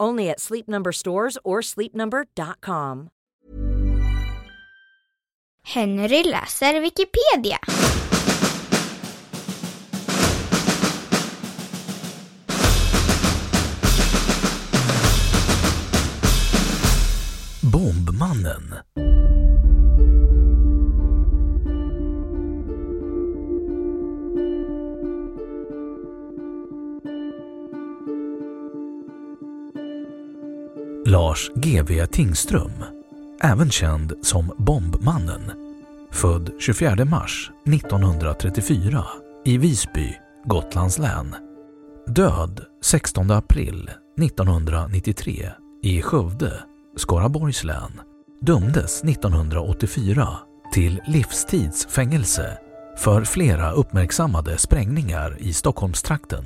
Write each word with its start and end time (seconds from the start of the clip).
Only 0.00 0.30
at 0.30 0.40
Sleep 0.40 0.66
Number 0.66 0.92
stores 0.92 1.36
or 1.44 1.60
sleepnumber.com. 1.60 3.10
Henry 5.62 6.22
läser 6.24 6.80
Wikipedia. 6.80 7.58
Bombmannen 17.60 18.84
Lars 31.30 31.50
GW 31.54 32.06
Tingström, 32.06 32.72
även 33.40 33.70
känd 33.70 34.12
som 34.22 34.52
Bombmannen, 34.58 35.42
född 36.10 36.50
24 36.58 37.04
mars 37.04 37.50
1934 37.66 39.04
i 39.44 39.58
Visby, 39.58 40.14
Gotlands 40.44 40.98
län. 40.98 41.34
Död 42.06 42.64
16 42.82 43.30
april 43.30 43.90
1993 44.20 45.50
i 45.82 46.02
Skövde, 46.02 46.52
Skaraborgs 46.96 47.64
län. 47.64 48.00
Dömdes 48.40 49.04
1984 49.04 50.28
till 50.72 51.00
livstidsfängelse 51.06 52.58
för 52.98 53.24
flera 53.24 53.72
uppmärksammade 53.72 54.58
sprängningar 54.58 55.36
i 55.40 55.52
Stockholmstrakten. 55.52 56.44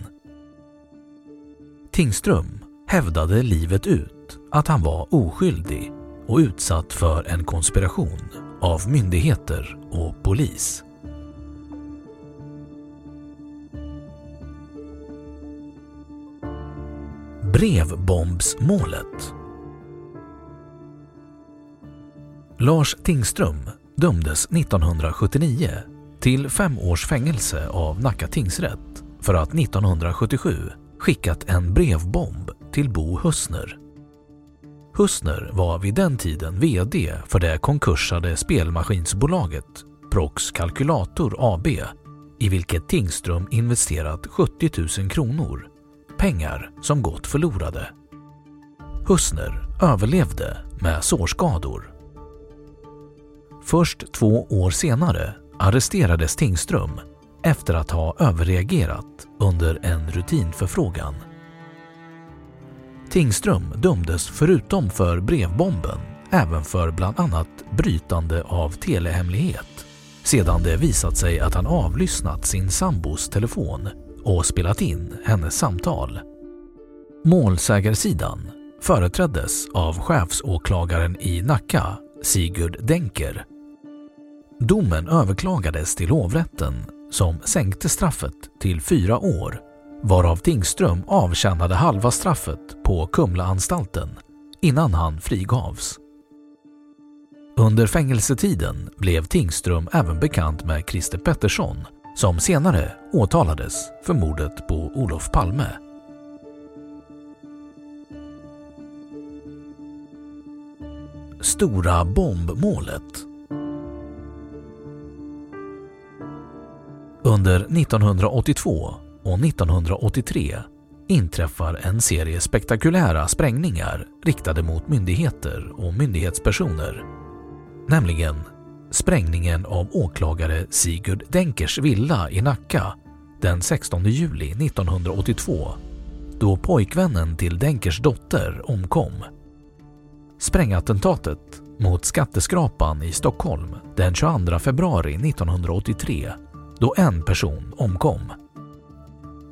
Tingström 1.91 2.65
hävdade 2.87 3.43
livet 3.43 3.87
ut 3.87 4.13
att 4.51 4.69
han 4.69 4.83
var 4.83 5.15
oskyldig 5.15 5.93
och 6.27 6.39
utsatt 6.39 6.93
för 6.93 7.25
en 7.29 7.45
konspiration 7.45 8.21
av 8.61 8.89
myndigheter 8.89 9.79
och 9.91 10.23
polis. 10.23 10.85
Brevbombsmålet 17.53 19.35
Lars 22.59 22.97
Tingström 23.03 23.71
dömdes 23.97 24.45
1979 24.45 25.71
till 26.21 26.51
fem 26.51 26.79
års 26.79 27.06
fängelse 27.06 27.69
av 27.69 28.01
Nacka 28.01 28.29
tingsrätt 28.29 29.05
för 29.21 29.35
att 29.35 29.55
1977 29.55 30.56
skickat 30.99 31.45
en 31.49 31.75
brevbomb 31.75 32.51
till 32.73 32.91
Bo 32.91 33.19
Hussner. 33.19 33.84
Hussner 34.97 35.50
var 35.53 35.78
vid 35.78 35.94
den 35.94 36.16
tiden 36.16 36.60
VD 36.60 37.12
för 37.27 37.38
det 37.38 37.59
konkursade 37.59 38.37
spelmaskinsbolaget 38.37 39.65
Prox 40.12 40.50
Calculator 40.50 41.37
AB 41.38 41.66
i 42.38 42.49
vilket 42.49 42.88
Tingström 42.88 43.49
investerat 43.50 44.27
70 44.27 44.71
000 45.00 45.10
kronor, 45.10 45.69
pengar 46.19 46.71
som 46.82 47.03
gått 47.03 47.27
förlorade. 47.27 47.88
Hussner 49.06 49.69
överlevde 49.82 50.56
med 50.81 51.05
sårskador. 51.05 51.94
Först 53.65 54.12
två 54.12 54.47
år 54.50 54.71
senare 54.71 55.34
arresterades 55.59 56.37
Tingström 56.37 57.00
efter 57.44 57.75
att 57.75 57.91
ha 57.91 58.16
överreagerat 58.19 59.26
under 59.41 59.78
en 59.82 60.11
rutinförfrågan. 60.11 61.15
Tingström 63.14 63.62
dömdes 63.76 64.28
förutom 64.28 64.91
för 64.91 65.20
brevbomben 65.20 65.98
även 66.30 66.64
för 66.64 66.91
bland 66.91 67.20
annat 67.20 67.48
brytande 67.76 68.42
av 68.42 68.70
telehemlighet 68.70 69.86
sedan 70.22 70.62
det 70.62 70.76
visat 70.76 71.16
sig 71.16 71.41
att 71.41 71.54
han 71.54 71.66
avlyssnat 71.66 72.46
sin 72.46 72.70
sambos 72.70 73.28
telefon 73.28 73.88
och 74.25 74.46
spelat 74.46 74.82
in 74.82 75.16
hennes 75.25 75.55
samtal. 75.55 76.20
Målsägarsidan 77.25 78.50
företräddes 78.81 79.67
av 79.75 79.99
chefsåklagaren 79.99 81.17
i 81.20 81.43
Nacka, 81.43 81.87
Sigurd 82.22 82.76
Denker. 82.87 83.44
Domen 84.60 85.08
överklagades 85.08 85.94
till 85.96 86.10
hovrätten 86.10 86.75
som 87.10 87.37
sänkte 87.44 87.88
straffet 87.88 88.60
till 88.60 88.81
fyra 88.81 89.19
år 89.19 89.74
varav 90.05 90.37
Tingström 90.37 91.03
avtjänade 91.06 91.75
halva 91.75 92.11
straffet 92.11 92.85
på 92.85 93.06
Kumlaanstalten 93.06 94.09
innan 94.61 94.95
han 94.95 95.21
frigavs. 95.21 95.99
Under 97.56 97.87
fängelsetiden 97.87 98.91
blev 98.97 99.25
Tingström 99.25 99.89
även 99.93 100.21
bekant 100.21 100.65
med 100.65 100.85
Christer 100.89 101.19
Pettersson 101.19 101.77
som 102.17 102.41
senare 102.41 102.93
åtalades 103.12 103.75
för 104.06 104.15
mordet 104.15 104.69
på 104.69 104.75
Olof 104.95 105.31
Palme. 105.31 105.67
Stora 111.41 112.05
bombmålet 112.05 113.27
Under 117.23 117.56
1982 117.61 118.95
och 119.34 119.44
1983 119.44 120.56
inträffar 121.08 121.81
en 121.82 122.00
serie 122.00 122.40
spektakulära 122.40 123.28
sprängningar 123.28 124.06
riktade 124.25 124.62
mot 124.62 124.88
myndigheter 124.88 125.72
och 125.76 125.94
myndighetspersoner. 125.94 127.04
Nämligen 127.88 128.34
sprängningen 128.90 129.66
av 129.66 129.88
åklagare 129.92 130.66
Sigurd 130.70 131.25
Denkers 131.28 131.78
villa 131.78 132.31
i 132.31 132.42
Nacka 132.42 132.94
den 133.40 133.62
16 133.62 134.04
juli 134.04 134.50
1982 134.66 135.69
då 136.38 136.56
pojkvännen 136.56 137.36
till 137.36 137.58
Denkers 137.58 138.00
dotter 138.00 138.70
omkom. 138.70 139.25
Sprängattentatet 140.38 141.62
mot 141.78 142.04
skatteskrapan 142.04 143.02
i 143.02 143.12
Stockholm 143.12 143.76
den 143.96 144.14
22 144.14 144.58
februari 144.58 145.14
1983 145.14 146.32
då 146.78 146.94
en 146.96 147.22
person 147.22 147.72
omkom. 147.76 148.44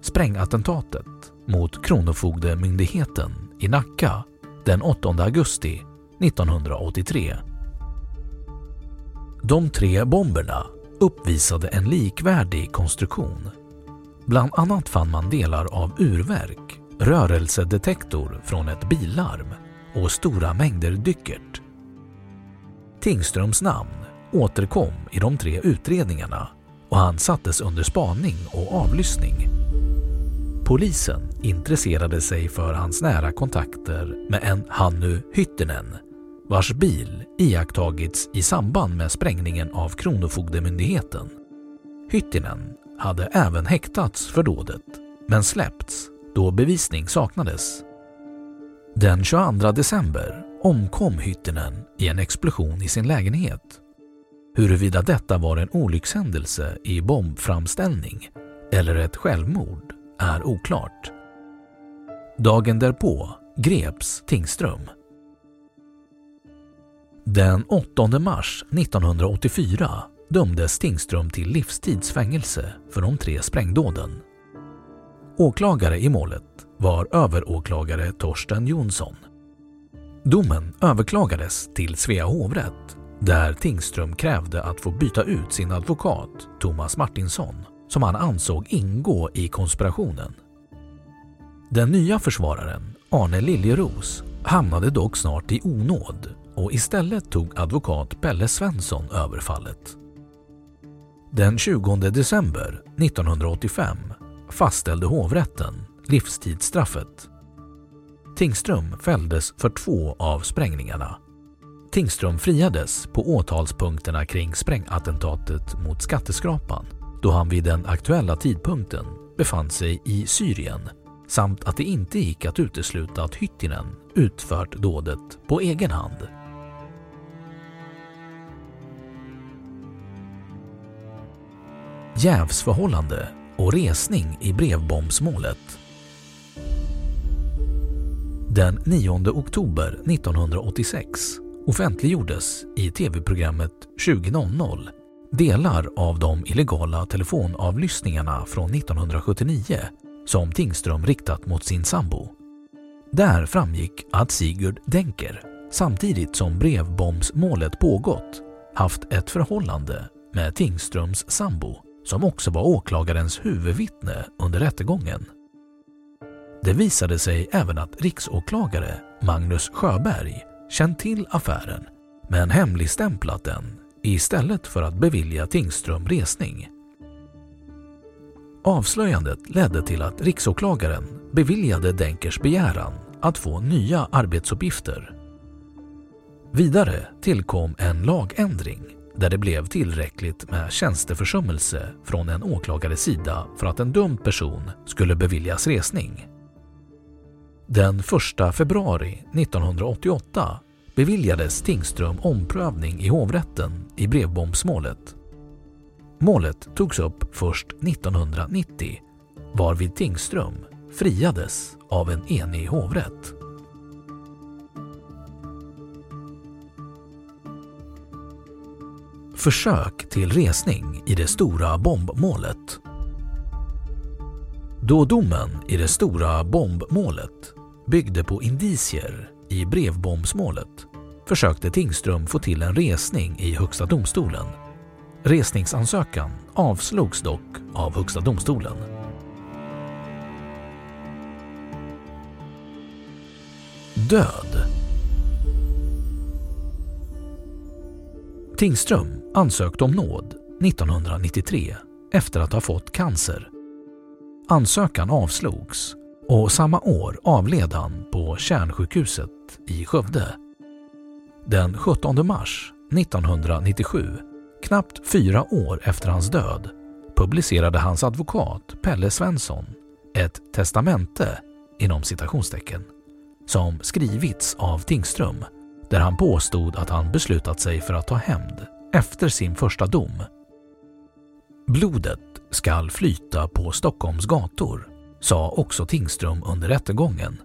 Sprängattentatet 0.03 1.33
mot 1.47 1.85
Kronofogdemyndigheten 1.87 3.33
i 3.59 3.69
Nacka 3.69 4.25
den 4.65 4.83
8 4.83 5.09
augusti 5.09 5.83
1983. 6.21 7.37
De 9.43 9.71
tre 9.71 10.05
bomberna 10.05 10.67
uppvisade 11.01 11.69
en 11.69 11.85
likvärdig 11.85 12.73
konstruktion. 12.73 13.51
Bland 14.27 14.51
annat 14.55 14.89
fann 14.89 15.11
man 15.11 15.31
delar 15.31 15.65
av 15.65 15.93
urverk, 15.99 16.81
rörelsedetektor 17.01 18.41
från 18.45 18.69
ett 18.69 18.89
billarm 18.89 19.55
och 19.95 20.11
stora 20.11 20.55
mängder 20.55 20.93
dyckert. 20.93 21.63
Tingströms 23.01 23.63
namn 23.63 24.05
återkom 24.33 24.93
i 25.11 25.19
de 25.19 25.39
tre 25.39 25.61
utredningarna 25.65 26.49
och 26.89 26.99
han 26.99 27.19
sattes 27.19 27.61
under 27.61 27.83
spaning 27.83 28.37
och 28.53 28.75
avlyssning. 28.75 29.62
Polisen 30.64 31.31
intresserade 31.43 32.20
sig 32.20 32.49
för 32.49 32.73
hans 32.73 33.03
nära 33.03 33.32
kontakter 33.32 34.31
med 34.31 34.41
en 34.43 34.64
Hannu 34.69 35.23
Hyttinen 35.35 35.97
vars 36.49 36.73
bil 36.73 37.25
iakttagits 37.38 38.29
i 38.35 38.43
samband 38.43 38.97
med 38.97 39.12
sprängningen 39.12 39.73
av 39.73 39.88
Kronofogdemyndigheten. 39.88 41.31
Hyttinen 42.11 42.59
hade 42.99 43.25
även 43.26 43.67
häktats 43.67 44.26
för 44.26 44.43
dådet 44.43 44.82
men 45.29 45.44
släppts 45.44 46.09
då 46.35 46.50
bevisning 46.50 47.08
saknades. 47.08 47.82
Den 48.94 49.25
22 49.25 49.73
december 49.73 50.44
omkom 50.62 51.19
Hyttinen 51.19 51.75
i 51.99 52.08
en 52.08 52.19
explosion 52.19 52.82
i 52.82 52.88
sin 52.88 53.08
lägenhet. 53.08 53.81
Huruvida 54.56 55.03
detta 55.03 55.38
var 55.38 55.56
en 55.56 55.70
olyckshändelse 55.73 56.79
i 56.85 57.00
bombframställning 57.00 58.29
eller 58.73 58.94
ett 58.94 59.17
självmord 59.17 60.02
är 60.19 60.47
oklart. 60.47 61.12
Dagen 62.38 62.79
därpå 62.79 63.29
greps 63.56 64.23
Tingström. 64.26 64.81
Den 67.25 67.64
8 67.64 68.19
mars 68.19 68.64
1984 68.73 70.03
dömdes 70.29 70.79
Tingström 70.79 71.31
till 71.31 71.49
livstidsfängelse 71.49 72.73
för 72.91 73.00
de 73.00 73.17
tre 73.17 73.43
sprängdåden. 73.43 74.20
Åklagare 75.38 75.99
i 75.99 76.09
målet 76.09 76.67
var 76.79 77.08
överåklagare 77.12 78.12
Torsten 78.12 78.67
Jonsson. 78.67 79.17
Domen 80.25 80.75
överklagades 80.81 81.75
till 81.75 81.97
Svea 81.97 82.25
hovrätt 82.25 82.97
där 83.20 83.53
Tingström 83.53 84.17
krävde 84.17 84.62
att 84.62 84.81
få 84.81 84.91
byta 84.91 85.23
ut 85.23 85.53
sin 85.53 85.73
advokat 85.73 86.49
Thomas 86.61 86.97
Martinsson 86.97 87.55
som 87.93 88.03
han 88.03 88.17
ansåg 88.17 88.67
ingå 88.69 89.31
i 89.35 89.49
konspirationen. 89.49 90.35
Den 91.71 91.91
nya 91.91 92.19
försvararen, 92.19 92.94
Arne 93.11 93.41
Liljeros, 93.41 94.23
hamnade 94.44 94.91
dock 94.91 95.17
snart 95.17 95.53
i 95.53 95.61
onåd 95.65 96.35
och 96.55 96.73
istället 96.73 97.31
tog 97.31 97.59
advokat 97.59 98.21
Pelle 98.21 98.49
Svensson 98.49 99.11
över 99.11 99.41
fallet. 99.41 99.97
Den 101.33 101.59
20 101.59 101.97
december 101.97 102.83
1985 102.99 103.97
fastställde 104.50 105.06
hovrätten 105.06 105.75
livstidsstraffet. 106.06 107.29
Tingström 108.37 108.99
fälldes 108.99 109.55
för 109.59 109.71
två 109.71 110.17
av 110.19 110.41
sprängningarna. 110.41 111.17
Tingström 111.93 112.39
friades 112.39 113.06
på 113.06 113.35
åtalspunkterna 113.35 114.27
kring 114.27 114.55
sprängattentatet 114.55 115.81
mot 115.87 116.03
skatteskrapan 116.03 116.87
då 117.23 117.31
han 117.31 117.49
vid 117.49 117.65
den 117.65 117.87
aktuella 117.87 118.37
tidpunkten 118.37 119.05
befann 119.37 119.71
sig 119.71 120.03
i 120.05 120.27
Syrien 120.27 120.81
samt 121.29 121.65
att 121.65 121.77
det 121.77 121.85
inte 121.85 122.19
gick 122.19 122.45
att 122.45 122.59
utesluta 122.59 123.25
att 123.25 123.35
Hyttinen 123.35 123.87
utfört 124.15 124.77
dådet 124.77 125.39
på 125.49 125.61
egen 125.61 125.91
hand. 125.91 126.29
Jävsförhållande 132.17 133.29
och 133.57 133.73
resning 133.73 134.39
i 134.41 134.53
brevbombsmålet. 134.53 135.79
Den 138.49 138.83
9 138.87 139.11
oktober 139.11 140.01
1986 140.07 141.21
offentliggjordes 141.67 142.65
i 142.77 142.91
tv-programmet 142.91 143.73
20.00 144.07 145.02
delar 145.32 145.88
av 145.96 146.19
de 146.19 146.46
illegala 146.46 147.06
telefonavlyssningarna 147.06 148.46
från 148.46 148.75
1979 148.75 149.79
som 150.26 150.52
Tingström 150.52 151.06
riktat 151.06 151.46
mot 151.46 151.64
sin 151.64 151.84
sambo. 151.84 152.29
Där 153.12 153.46
framgick 153.46 154.06
att 154.12 154.31
Sigurd 154.31 154.81
Denker 154.87 155.43
samtidigt 155.70 156.37
som 156.37 156.58
brevbombsmålet 156.58 157.79
pågått 157.79 158.43
haft 158.75 159.12
ett 159.12 159.31
förhållande 159.31 160.08
med 160.34 160.55
Tingströms 160.55 161.31
sambo 161.31 161.76
som 162.05 162.25
också 162.25 162.50
var 162.50 162.62
åklagarens 162.62 163.40
huvudvittne 163.43 164.25
under 164.38 164.61
rättegången. 164.61 165.25
Det 166.62 166.73
visade 166.73 167.19
sig 167.19 167.49
även 167.52 167.79
att 167.79 168.02
riksåklagare 168.02 169.00
Magnus 169.23 169.70
Sjöberg 169.75 170.44
känt 170.70 170.99
till 170.99 171.26
affären 171.31 171.84
men 172.29 172.50
hemligstämplat 172.50 173.44
den 173.44 173.81
istället 174.03 174.67
för 174.67 174.83
att 174.83 174.95
bevilja 174.95 175.47
Tingström 175.47 176.09
resning. 176.09 176.69
Avslöjandet 178.65 179.39
ledde 179.55 179.82
till 179.82 180.03
att 180.03 180.21
riksåklagaren 180.21 181.05
beviljade 181.32 181.93
Denkers 181.93 182.41
begäran 182.41 182.93
att 183.21 183.39
få 183.39 183.61
nya 183.61 184.09
arbetsuppgifter. 184.13 185.17
Vidare 186.53 187.06
tillkom 187.21 187.75
en 187.79 188.03
lagändring 188.03 188.82
där 189.15 189.31
det 189.31 189.39
blev 189.39 189.67
tillräckligt 189.67 190.51
med 190.51 190.73
tjänsteförsummelse 190.73 191.89
från 192.05 192.29
en 192.29 192.43
åklagares 192.43 193.01
sida 193.03 193.47
för 193.59 193.67
att 193.67 193.81
en 193.81 193.93
dömd 193.93 194.25
person 194.25 194.71
skulle 194.87 195.17
beviljas 195.17 195.67
resning. 195.67 196.29
Den 197.67 198.01
1 198.01 198.55
februari 198.55 199.25
1988 199.35 200.61
beviljades 200.94 201.63
Tingström 201.63 202.17
omprövning 202.22 203.01
i 203.01 203.08
hovrätten 203.08 203.84
i 203.96 204.06
brevbombsmålet. 204.06 205.17
Målet 206.19 206.69
togs 206.75 206.99
upp 206.99 207.37
först 207.37 207.67
1990 207.67 209.01
varvid 209.53 209.94
Tingström 209.94 210.55
friades 210.99 211.77
av 211.89 212.11
en 212.11 212.27
enig 212.27 212.67
hovrätt. 212.67 213.34
Försök 219.37 220.08
till 220.08 220.31
resning 220.31 221.03
i 221.06 221.15
det 221.15 221.27
stora 221.27 221.79
bombmålet. 221.79 222.81
Då 224.82 225.05
domen 225.05 225.51
i 225.69 225.77
det 225.77 225.89
stora 225.89 226.44
bombmålet 226.44 227.55
byggde 227.87 228.25
på 228.25 228.43
indicier 228.43 229.31
i 229.53 229.67
brevbombsmålet 229.67 230.87
försökte 231.29 231.71
Tingström 231.71 232.27
få 232.27 232.39
till 232.39 232.63
en 232.63 232.75
resning 232.75 233.39
i 233.39 233.55
Högsta 233.55 233.87
domstolen. 233.87 234.47
Resningsansökan 235.23 236.31
avslogs 236.53 237.23
dock 237.23 237.41
av 237.75 237.94
Högsta 237.94 238.21
domstolen. 238.21 238.77
Död 244.11 244.65
Tingström 248.56 249.06
ansökte 249.35 249.85
om 249.85 249.91
nåd 249.91 250.35
1993 250.61 251.77
efter 252.13 252.41
att 252.41 252.53
ha 252.53 252.61
fått 252.61 252.93
cancer. 252.93 253.51
Ansökan 254.49 255.11
avslogs 255.11 255.94
och 256.29 256.52
samma 256.52 256.81
år 256.81 257.19
avled 257.24 257.72
han 257.72 258.05
på 258.12 258.36
Kärnsjukhuset 258.36 259.31
i 259.69 259.84
Skövde. 259.84 260.36
Den 261.46 261.79
17 261.79 262.26
mars 262.26 262.72
1997, 262.98 264.06
knappt 264.62 265.08
fyra 265.08 265.55
år 265.55 265.81
efter 265.84 266.08
hans 266.08 266.31
död, 266.31 266.70
publicerade 267.17 267.79
hans 267.79 268.05
advokat 268.05 268.74
Pelle 268.82 269.10
Svensson 269.10 269.64
ett 270.14 270.41
testamente 270.55 271.38
inom 271.79 272.02
citationstecken 272.02 272.84
som 273.46 273.79
skrivits 273.82 274.55
av 274.58 274.79
Tingström 274.79 275.44
där 275.91 276.00
han 276.00 276.17
påstod 276.17 276.76
att 276.76 276.91
han 276.91 277.12
beslutat 277.12 277.60
sig 277.60 277.81
för 277.81 277.94
att 277.94 278.06
ta 278.06 278.14
hämnd 278.14 278.67
efter 278.93 279.29
sin 279.29 279.55
första 279.55 279.86
dom. 279.86 280.22
Blodet 281.67 282.20
skall 282.50 282.91
flyta 282.91 283.48
på 283.48 283.72
Stockholms 283.72 284.26
gator, 284.26 284.88
sa 285.22 285.48
också 285.48 285.86
Tingström 285.86 286.43
under 286.46 286.69
rättegången. 286.69 287.38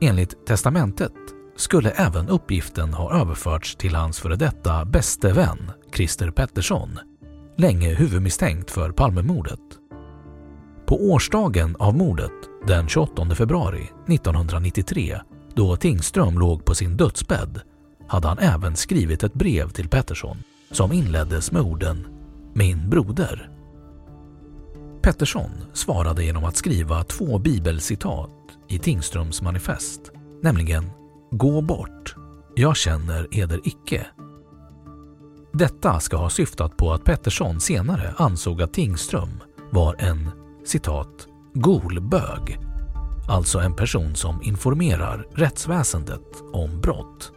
Enligt 0.00 0.46
testamentet 0.46 1.12
skulle 1.56 1.90
även 1.90 2.28
uppgiften 2.28 2.94
ha 2.94 3.20
överförts 3.20 3.76
till 3.76 3.94
hans 3.94 4.20
före 4.20 4.36
detta 4.36 4.84
bäste 4.84 5.32
vän 5.32 5.70
Christer 5.94 6.30
Pettersson, 6.30 6.98
länge 7.56 7.94
huvudmisstänkt 7.94 8.70
för 8.70 8.92
Palmemordet. 8.92 9.60
På 10.86 11.10
årsdagen 11.10 11.76
av 11.78 11.96
mordet, 11.96 12.32
den 12.66 12.88
28 12.88 13.34
februari 13.34 13.90
1993, 14.08 15.20
då 15.54 15.76
Tingström 15.76 16.38
låg 16.38 16.64
på 16.64 16.74
sin 16.74 16.96
dödsbädd, 16.96 17.60
hade 18.08 18.28
han 18.28 18.38
även 18.38 18.76
skrivit 18.76 19.22
ett 19.22 19.34
brev 19.34 19.70
till 19.70 19.88
Pettersson 19.88 20.36
som 20.70 20.92
inleddes 20.92 21.52
med 21.52 21.62
orden 21.62 22.06
”Min 22.52 22.90
broder”. 22.90 23.57
Pettersson 25.08 25.50
svarade 25.72 26.24
genom 26.24 26.44
att 26.44 26.56
skriva 26.56 27.04
två 27.04 27.38
bibelcitat 27.38 28.30
i 28.68 28.78
Tingströms 28.78 29.42
manifest, 29.42 30.00
nämligen 30.42 30.90
”Gå 31.30 31.60
bort, 31.60 32.14
jag 32.54 32.76
känner 32.76 33.28
eder 33.30 33.60
icke” 33.64 34.06
Detta 35.52 36.00
ska 36.00 36.16
ha 36.16 36.30
syftat 36.30 36.76
på 36.76 36.92
att 36.92 37.04
Pettersson 37.04 37.60
senare 37.60 38.14
ansåg 38.16 38.62
att 38.62 38.72
Tingström 38.72 39.30
var 39.70 39.96
en 39.98 40.30
citat 40.64 41.26
golbög, 41.54 42.58
alltså 43.28 43.58
en 43.58 43.76
person 43.76 44.14
som 44.14 44.42
informerar 44.42 45.26
rättsväsendet 45.34 46.42
om 46.52 46.80
brott. 46.80 47.32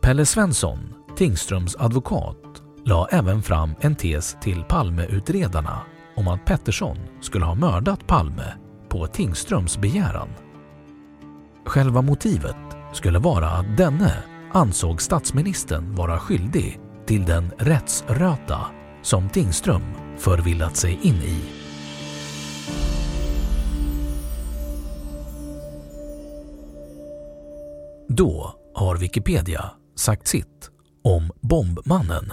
Pelle 0.00 0.26
Svensson, 0.26 0.94
Tingströms 1.16 1.76
advokat, 1.76 2.39
la 2.84 3.08
även 3.10 3.42
fram 3.42 3.74
en 3.80 3.96
tes 3.96 4.36
till 4.40 4.64
Palmeutredarna 4.64 5.80
om 6.16 6.28
att 6.28 6.44
Pettersson 6.44 6.96
skulle 7.20 7.44
ha 7.44 7.54
mördat 7.54 8.06
Palme 8.06 8.54
på 8.88 9.06
Tingströms 9.06 9.78
begäran. 9.78 10.28
Själva 11.66 12.02
motivet 12.02 12.56
skulle 12.92 13.18
vara 13.18 13.50
att 13.50 13.76
denne 13.76 14.22
ansåg 14.52 15.02
statsministern 15.02 15.94
vara 15.94 16.18
skyldig 16.18 16.80
till 17.06 17.24
den 17.24 17.50
rättsröta 17.58 18.60
som 19.02 19.28
Tingström 19.28 19.82
förvillat 20.18 20.76
sig 20.76 20.98
in 21.02 21.14
i. 21.14 21.42
Då 28.08 28.54
har 28.74 28.96
Wikipedia 28.96 29.70
sagt 29.96 30.26
sitt 30.26 30.70
om 31.04 31.30
Bombmannen. 31.40 32.32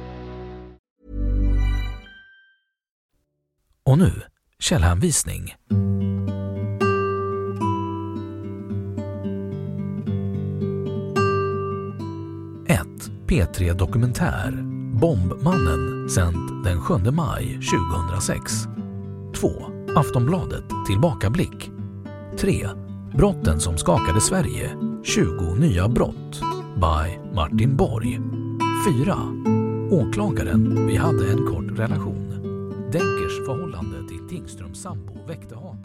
Och 3.91 3.97
nu 3.97 4.11
källhänvisning. 4.59 5.55
P3 13.31 13.73
Dokumentär 13.73 14.51
Bombmannen 15.01 16.09
sänd 16.09 16.63
den 16.63 16.81
7 16.81 16.93
maj 17.11 17.59
2006. 18.13 18.53
2. 19.35 19.49
Aftonbladet 19.95 20.63
Tillbakablick. 20.87 21.71
3. 22.39 22.67
Brotten 23.17 23.59
som 23.59 23.77
skakade 23.77 24.21
Sverige 24.21 24.69
20 25.03 25.55
nya 25.55 25.87
brott 25.87 26.41
by 26.75 27.35
Martin 27.35 27.77
Borg. 27.77 28.19
4. 29.05 29.15
Åklagaren 29.91 30.87
Vi 30.87 30.95
hade 30.95 31.31
en 31.31 31.45
kort 31.47 31.79
relation. 31.79 32.20
Denkers 32.91 33.45
förhållande 33.45 34.07
till 34.07 34.29
Tingströms 34.29 34.81
sambo 34.81 35.25
väckte 35.27 35.55
hat. 35.55 35.80